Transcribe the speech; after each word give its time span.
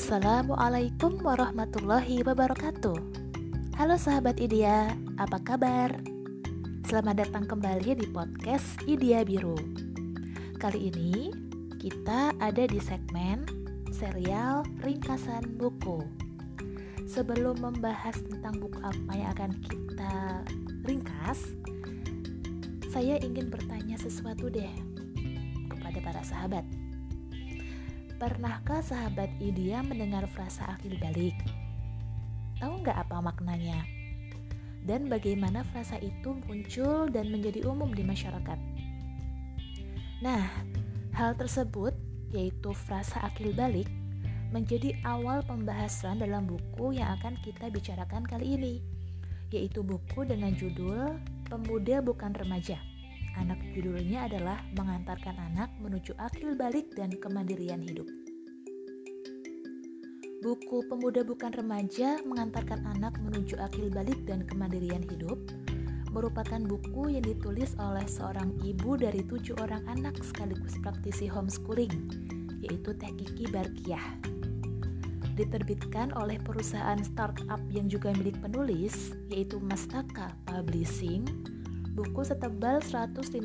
Assalamualaikum 0.00 1.20
warahmatullahi 1.20 2.24
wabarakatuh. 2.24 2.96
Halo 3.76 4.00
sahabat 4.00 4.40
Idia, 4.40 4.96
apa 5.20 5.36
kabar? 5.44 5.92
Selamat 6.88 7.28
datang 7.28 7.44
kembali 7.44 8.00
di 8.00 8.08
podcast 8.08 8.80
Idia 8.88 9.20
Biru. 9.28 9.60
Kali 10.56 10.88
ini 10.88 11.28
kita 11.76 12.32
ada 12.40 12.64
di 12.64 12.80
segmen 12.80 13.44
serial 13.92 14.64
ringkasan 14.80 15.60
buku. 15.60 16.00
Sebelum 17.04 17.60
membahas 17.60 18.16
tentang 18.24 18.56
buku 18.56 18.80
apa 18.80 19.12
yang 19.12 19.30
akan 19.36 19.52
kita 19.68 20.16
ringkas 20.88 21.44
Saya 22.88 23.20
ingin 23.20 23.52
bertanya 23.52 24.00
sesuatu 24.00 24.48
deh 24.48 24.72
kepada 25.68 26.00
para 26.00 26.24
sahabat 26.24 26.64
Pernahkah 28.20 28.84
sahabat 28.84 29.32
Idia 29.40 29.80
mendengar 29.80 30.28
frasa 30.28 30.68
akil 30.76 30.92
balik? 31.00 31.32
Tahu 32.60 32.84
nggak 32.84 33.08
apa 33.08 33.16
maknanya? 33.24 33.80
Dan 34.84 35.08
bagaimana 35.08 35.64
frasa 35.64 35.96
itu 36.04 36.36
muncul 36.44 37.08
dan 37.08 37.32
menjadi 37.32 37.64
umum 37.64 37.88
di 37.88 38.04
masyarakat? 38.04 38.60
Nah, 40.20 40.52
hal 41.16 41.32
tersebut 41.40 41.96
yaitu 42.28 42.76
frasa 42.76 43.24
akil 43.24 43.56
balik 43.56 43.88
menjadi 44.52 45.00
awal 45.08 45.40
pembahasan 45.40 46.20
dalam 46.20 46.44
buku 46.44 47.00
yang 47.00 47.16
akan 47.16 47.40
kita 47.40 47.72
bicarakan 47.72 48.28
kali 48.28 48.52
ini, 48.60 48.74
yaitu 49.48 49.80
buku 49.80 50.28
dengan 50.28 50.52
judul 50.52 51.16
Pemuda 51.48 52.04
Bukan 52.04 52.36
Remaja 52.36 52.89
anak 53.38 53.60
judulnya 53.74 54.26
adalah 54.26 54.58
mengantarkan 54.74 55.36
anak 55.52 55.70
menuju 55.78 56.16
akil 56.18 56.56
balik 56.56 56.90
dan 56.96 57.14
kemandirian 57.14 57.84
hidup. 57.84 58.08
Buku 60.40 60.82
Pemuda 60.88 61.20
Bukan 61.20 61.52
Remaja 61.52 62.16
mengantarkan 62.24 62.88
anak 62.96 63.20
menuju 63.20 63.60
akil 63.60 63.92
balik 63.92 64.24
dan 64.24 64.48
kemandirian 64.48 65.04
hidup 65.04 65.36
merupakan 66.10 66.58
buku 66.58 67.14
yang 67.16 67.24
ditulis 67.24 67.78
oleh 67.78 68.04
seorang 68.06 68.50
ibu 68.66 68.98
dari 68.98 69.22
tujuh 69.22 69.54
orang 69.62 69.86
anak 69.86 70.18
sekaligus 70.20 70.74
praktisi 70.82 71.30
homeschooling, 71.30 71.92
yaitu 72.66 72.90
Teh 72.98 73.14
Kiki 73.14 73.46
Barkiah. 73.50 74.02
Diterbitkan 75.38 76.12
oleh 76.18 76.36
perusahaan 76.42 76.98
startup 77.00 77.62
yang 77.70 77.86
juga 77.86 78.10
milik 78.12 78.36
penulis, 78.42 79.14
yaitu 79.30 79.62
Mastaka 79.62 80.34
Publishing, 80.44 81.24
Buku 82.00 82.24
setebal 82.24 82.80
151 82.80 83.44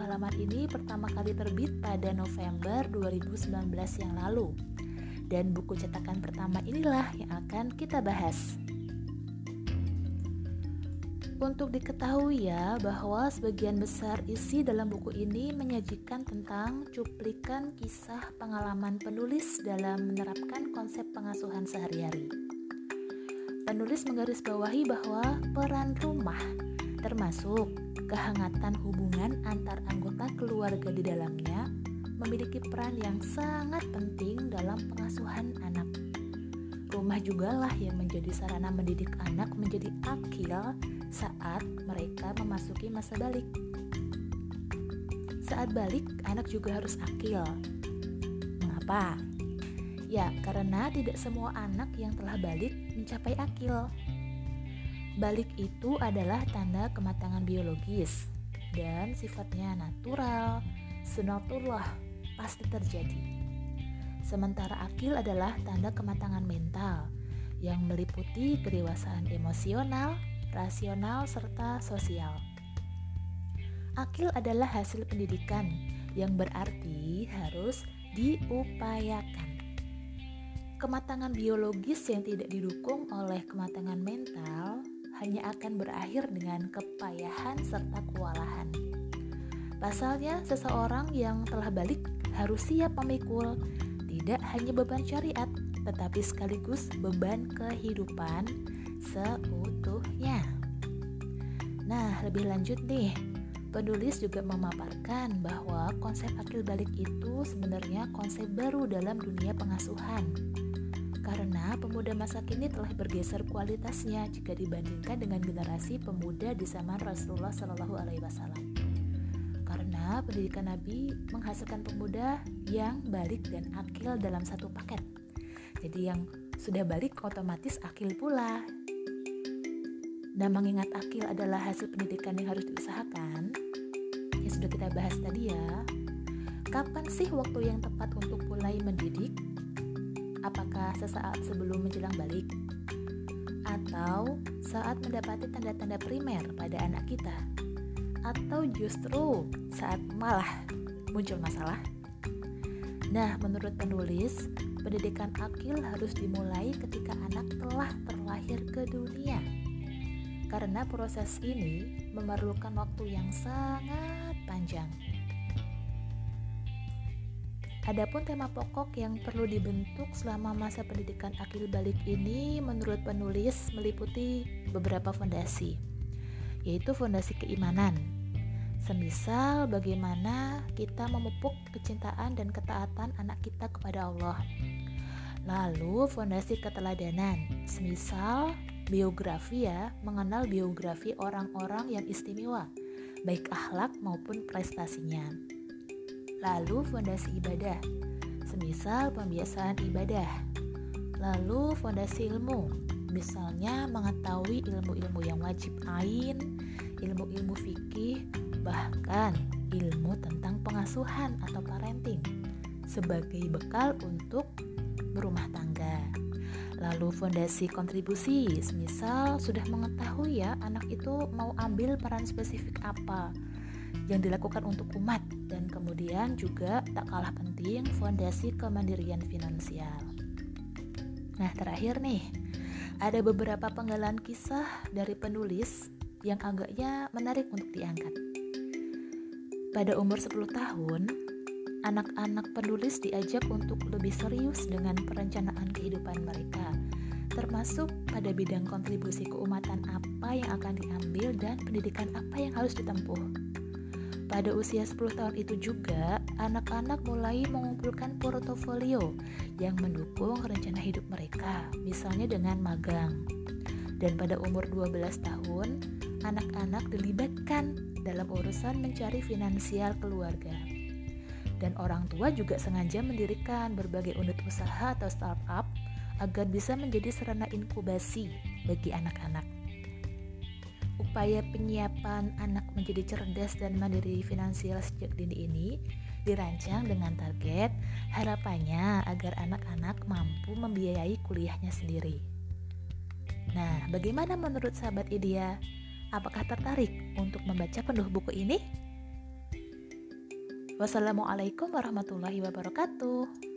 halaman 0.00 0.32
ini 0.40 0.64
pertama 0.64 1.12
kali 1.12 1.36
terbit 1.36 1.76
pada 1.84 2.16
November 2.16 2.88
2019 2.88 3.52
yang 4.00 4.16
lalu. 4.16 4.48
Dan 5.28 5.52
buku 5.52 5.76
cetakan 5.76 6.24
pertama 6.24 6.64
inilah 6.64 7.12
yang 7.20 7.28
akan 7.28 7.68
kita 7.76 8.00
bahas. 8.00 8.56
Untuk 11.36 11.68
diketahui 11.68 12.48
ya 12.48 12.80
bahwa 12.80 13.28
sebagian 13.28 13.76
besar 13.76 14.24
isi 14.24 14.64
dalam 14.64 14.88
buku 14.88 15.12
ini 15.12 15.52
menyajikan 15.52 16.24
tentang 16.24 16.88
cuplikan 16.96 17.76
kisah 17.76 18.24
pengalaman 18.40 18.96
penulis 18.96 19.60
dalam 19.60 20.08
menerapkan 20.08 20.72
konsep 20.72 21.04
pengasuhan 21.12 21.68
sehari-hari. 21.68 22.32
Penulis 23.68 24.08
menggarisbawahi 24.08 24.88
bahwa 24.88 25.36
peran 25.52 25.92
rumah 26.00 26.71
termasuk 27.02 27.74
kehangatan 28.06 28.78
hubungan 28.86 29.42
antar 29.44 29.82
anggota 29.90 30.30
keluarga 30.38 30.88
di 30.94 31.02
dalamnya 31.02 31.66
memiliki 32.22 32.62
peran 32.62 32.94
yang 33.02 33.18
sangat 33.18 33.82
penting 33.90 34.46
dalam 34.46 34.78
pengasuhan 34.94 35.50
anak. 35.66 35.90
Rumah 36.94 37.18
juga 37.18 37.50
lah 37.66 37.74
yang 37.82 37.98
menjadi 37.98 38.30
sarana 38.30 38.70
mendidik 38.70 39.10
anak 39.26 39.50
menjadi 39.58 39.90
akil 40.06 40.76
saat 41.10 41.64
mereka 41.88 42.30
memasuki 42.38 42.86
masa 42.86 43.18
balik. 43.18 43.44
Saat 45.42 45.74
balik, 45.74 46.06
anak 46.24 46.46
juga 46.46 46.78
harus 46.78 46.96
akil. 47.02 47.42
Mengapa? 48.62 49.18
Ya, 50.06 50.30
karena 50.44 50.92
tidak 50.92 51.16
semua 51.18 51.50
anak 51.56 51.90
yang 51.96 52.12
telah 52.14 52.36
balik 52.38 52.72
mencapai 52.94 53.34
akil. 53.40 53.88
Balik 55.20 55.52
itu 55.60 56.00
adalah 56.00 56.40
tanda 56.48 56.88
kematangan 56.96 57.44
biologis 57.44 58.32
dan 58.72 59.12
sifatnya 59.12 59.76
natural, 59.76 60.64
sunatullah, 61.04 61.84
pasti 62.40 62.64
terjadi. 62.64 63.20
Sementara 64.24 64.88
akil 64.88 65.12
adalah 65.12 65.52
tanda 65.68 65.92
kematangan 65.92 66.40
mental 66.48 67.12
yang 67.60 67.84
meliputi 67.84 68.56
kedewasaan 68.64 69.28
emosional, 69.28 70.16
rasional, 70.56 71.28
serta 71.28 71.84
sosial. 71.84 72.32
Akil 74.00 74.32
adalah 74.32 74.72
hasil 74.72 75.04
pendidikan 75.04 75.68
yang 76.16 76.40
berarti 76.40 77.28
harus 77.28 77.84
diupayakan. 78.16 79.60
Kematangan 80.80 81.36
biologis 81.36 82.00
yang 82.08 82.24
tidak 82.24 82.48
didukung 82.48 83.06
oleh 83.12 83.44
kematangan 83.44 84.00
mental 84.00 84.80
hanya 85.22 85.54
akan 85.54 85.78
berakhir 85.78 86.26
dengan 86.34 86.66
kepayahan 86.74 87.54
serta 87.62 88.02
kewalahan. 88.10 88.66
Pasalnya, 89.78 90.42
seseorang 90.42 91.14
yang 91.14 91.46
telah 91.46 91.70
balik 91.70 92.02
harus 92.34 92.66
siap 92.66 92.90
memikul 92.98 93.54
tidak 94.10 94.42
hanya 94.50 94.74
beban 94.74 95.06
syariat, 95.06 95.46
tetapi 95.86 96.18
sekaligus 96.26 96.90
beban 96.98 97.46
kehidupan 97.54 98.50
seutuhnya. 98.98 100.42
Nah, 101.86 102.18
lebih 102.26 102.50
lanjut 102.50 102.82
nih, 102.82 103.14
penulis 103.70 104.18
juga 104.18 104.42
memaparkan 104.42 105.38
bahwa 105.38 105.86
konsep 106.02 106.34
akil 106.34 106.66
balik 106.66 106.90
itu 106.98 107.46
sebenarnya 107.46 108.10
konsep 108.10 108.50
baru 108.58 108.90
dalam 108.90 109.22
dunia 109.22 109.54
pengasuhan 109.54 110.26
karena 111.22 111.78
pemuda 111.78 112.18
masa 112.18 112.42
kini 112.42 112.66
telah 112.66 112.90
bergeser 112.98 113.46
kualitasnya 113.46 114.26
jika 114.26 114.58
dibandingkan 114.58 115.22
dengan 115.22 115.38
generasi 115.38 116.02
pemuda 116.02 116.50
di 116.50 116.66
zaman 116.66 116.98
Rasulullah 116.98 117.54
Shallallahu 117.54 117.94
Alaihi 117.94 118.18
Wasallam. 118.18 118.74
Karena 119.62 120.18
pendidikan 120.26 120.66
Nabi 120.66 121.14
menghasilkan 121.30 121.86
pemuda 121.86 122.42
yang 122.66 123.00
balik 123.06 123.46
dan 123.54 123.70
akil 123.78 124.18
dalam 124.18 124.42
satu 124.42 124.66
paket. 124.74 124.98
Jadi 125.78 126.10
yang 126.10 126.26
sudah 126.58 126.82
balik 126.82 127.14
otomatis 127.22 127.78
akil 127.86 128.10
pula. 128.18 128.66
Dan 130.34 130.50
mengingat 130.58 130.90
akil 130.90 131.22
adalah 131.22 131.62
hasil 131.62 131.86
pendidikan 131.94 132.34
yang 132.34 132.50
harus 132.50 132.66
diusahakan, 132.66 133.54
yang 134.42 134.52
sudah 134.52 134.68
kita 134.68 134.90
bahas 134.90 135.14
tadi 135.22 135.54
ya. 135.54 135.86
Kapan 136.66 137.04
sih 137.06 137.28
waktu 137.30 137.68
yang 137.68 137.78
tepat 137.78 138.10
untuk 138.16 138.42
mulai 138.48 138.80
mendidik 138.80 139.51
Apakah 140.42 140.90
sesaat 140.98 141.38
sebelum 141.46 141.86
menjelang 141.86 142.14
balik? 142.18 142.50
Atau 143.62 144.42
saat 144.58 144.98
mendapati 144.98 145.46
tanda-tanda 145.46 145.94
primer 146.02 146.42
pada 146.58 146.82
anak 146.82 147.06
kita? 147.06 147.36
Atau 148.26 148.66
justru 148.74 149.46
saat 149.70 150.02
malah 150.18 150.66
muncul 151.14 151.38
masalah? 151.38 151.78
Nah, 153.14 153.38
menurut 153.38 153.78
penulis, 153.78 154.50
pendidikan 154.82 155.30
akil 155.38 155.78
harus 155.78 156.10
dimulai 156.16 156.74
ketika 156.74 157.14
anak 157.30 157.46
telah 157.62 157.90
terlahir 158.10 158.60
ke 158.66 158.82
dunia. 158.90 159.38
Karena 160.50 160.82
proses 160.82 161.38
ini 161.38 162.02
memerlukan 162.10 162.74
waktu 162.74 163.14
yang 163.14 163.30
sangat 163.30 164.36
panjang. 164.44 164.90
Adapun 167.82 168.22
tema 168.22 168.46
pokok 168.46 168.94
yang 168.94 169.18
perlu 169.18 169.42
dibentuk 169.42 170.06
selama 170.14 170.54
masa 170.54 170.86
pendidikan 170.86 171.34
akil 171.42 171.66
balik 171.66 171.98
ini 172.06 172.62
menurut 172.62 173.02
penulis 173.02 173.74
meliputi 173.74 174.46
beberapa 174.70 175.10
fondasi, 175.10 175.74
yaitu 176.62 176.94
fondasi 176.94 177.34
keimanan. 177.42 177.98
Semisal 178.86 179.66
bagaimana 179.66 180.62
kita 180.78 181.10
memupuk 181.10 181.58
kecintaan 181.74 182.38
dan 182.38 182.54
ketaatan 182.54 183.10
anak 183.18 183.42
kita 183.42 183.66
kepada 183.66 184.14
Allah. 184.14 184.38
Lalu 185.42 186.06
fondasi 186.06 186.62
keteladanan, 186.62 187.66
semisal 187.66 188.54
biografi 188.86 189.66
ya, 189.66 189.90
mengenal 190.06 190.46
biografi 190.46 191.18
orang-orang 191.18 191.98
yang 191.98 192.06
istimewa, 192.06 192.70
baik 193.26 193.50
akhlak 193.50 193.90
maupun 193.98 194.46
prestasinya. 194.46 195.51
Lalu 196.42 196.82
fondasi 196.90 197.38
ibadah, 197.38 197.78
semisal 198.50 199.14
pembiasaan 199.14 199.78
ibadah. 199.78 200.26
Lalu 201.22 201.78
fondasi 201.78 202.34
ilmu, 202.34 202.66
misalnya 203.14 203.86
mengetahui 203.86 204.66
ilmu-ilmu 204.66 205.22
yang 205.22 205.38
wajib 205.38 205.70
ain, 205.86 206.58
ilmu-ilmu 206.98 207.54
fikih, 207.54 208.26
bahkan 208.66 209.38
ilmu 209.70 210.18
tentang 210.18 210.58
pengasuhan 210.66 211.38
atau 211.46 211.62
parenting 211.62 212.18
sebagai 212.90 213.46
bekal 213.46 213.94
untuk 214.02 214.50
berumah 215.14 215.46
tangga. 215.54 216.10
Lalu 216.82 217.14
fondasi 217.14 217.70
kontribusi, 217.70 218.50
misal 218.74 219.38
sudah 219.38 219.62
mengetahui 219.70 220.42
ya 220.42 220.58
anak 220.58 220.90
itu 220.90 221.30
mau 221.38 221.54
ambil 221.62 221.94
peran 221.94 222.26
spesifik 222.26 222.82
apa 222.82 223.30
yang 224.10 224.20
dilakukan 224.20 224.64
untuk 224.66 224.88
umat 224.98 225.22
dan 225.46 225.68
kemudian 225.68 226.34
juga 226.34 226.82
tak 226.92 227.06
kalah 227.08 227.32
penting 227.36 227.86
fondasi 227.96 228.52
kemandirian 228.56 229.20
finansial. 229.28 230.00
Nah, 231.40 231.50
terakhir 231.56 231.98
nih, 231.98 232.22
ada 233.02 233.18
beberapa 233.18 233.66
penggalan 233.72 234.14
kisah 234.20 234.68
dari 234.94 235.18
penulis 235.18 235.90
yang 236.22 236.38
agaknya 236.38 237.10
menarik 237.10 237.50
untuk 237.50 237.66
diangkat. 237.74 238.14
Pada 239.74 239.96
umur 239.98 240.20
10 240.20 240.46
tahun, 240.52 241.02
anak-anak 241.82 242.54
penulis 242.54 243.02
diajak 243.02 243.42
untuk 243.50 243.82
lebih 243.90 244.14
serius 244.14 244.70
dengan 244.70 244.94
perencanaan 244.94 245.66
kehidupan 245.74 246.22
mereka, 246.22 246.76
termasuk 247.32 247.90
pada 248.12 248.30
bidang 248.30 248.62
kontribusi 248.68 249.26
keumatan 249.26 249.82
apa 249.90 250.30
yang 250.36 250.50
akan 250.54 250.78
diambil 250.78 251.34
dan 251.34 251.58
pendidikan 251.58 252.06
apa 252.14 252.36
yang 252.38 252.52
harus 252.54 252.76
ditempuh. 252.78 253.51
Pada 254.32 254.48
usia 254.56 254.80
10 254.80 255.12
tahun 255.12 255.36
itu 255.36 255.60
juga, 255.60 256.16
anak-anak 256.40 257.04
mulai 257.04 257.44
mengumpulkan 257.52 258.16
portofolio 258.16 259.12
yang 259.60 259.76
mendukung 259.76 260.40
rencana 260.40 260.80
hidup 260.80 261.04
mereka, 261.12 261.68
misalnya 261.84 262.24
dengan 262.32 262.56
magang. 262.64 263.28
Dan 264.00 264.16
pada 264.16 264.40
umur 264.40 264.64
12 264.72 265.20
tahun, 265.20 265.84
anak-anak 266.24 266.88
dilibatkan 266.88 267.76
dalam 268.08 268.32
urusan 268.32 268.80
mencari 268.80 269.20
finansial 269.20 269.92
keluarga 270.00 270.56
dan 271.62 271.78
orang 271.78 272.10
tua 272.10 272.34
juga 272.34 272.58
sengaja 272.58 272.98
mendirikan 273.06 273.78
berbagai 273.78 274.18
unit 274.18 274.34
usaha 274.42 274.98
atau 274.98 275.06
startup 275.06 275.62
agar 276.18 276.44
bisa 276.50 276.74
menjadi 276.74 277.14
sarana 277.14 277.46
inkubasi 277.54 278.26
bagi 278.66 278.90
anak-anak. 278.90 279.61
Upaya 281.00 281.40
penyiapan 281.52 282.36
anak 282.40 282.64
menjadi 282.76 283.16
cerdas 283.16 283.56
dan 283.56 283.76
mandiri 283.80 284.20
finansial 284.24 284.80
sejak 284.80 285.12
dini 285.16 285.48
ini 285.48 285.68
dirancang 286.22 286.86
dengan 286.86 287.16
target 287.18 287.72
harapannya 288.14 289.02
agar 289.08 289.34
anak-anak 289.40 289.98
mampu 290.06 290.52
membiayai 290.54 291.18
kuliahnya 291.26 291.72
sendiri. 291.72 292.22
Nah, 293.52 293.88
bagaimana 293.92 294.38
menurut 294.38 294.72
sahabat 294.72 295.12
Idia? 295.12 295.58
Apakah 296.12 296.44
tertarik 296.44 296.92
untuk 297.16 297.40
membaca 297.48 297.80
penuh 297.80 298.08
buku 298.08 298.32
ini? 298.36 298.60
Wassalamualaikum 300.76 301.72
warahmatullahi 301.72 302.40
wabarakatuh. 302.44 303.51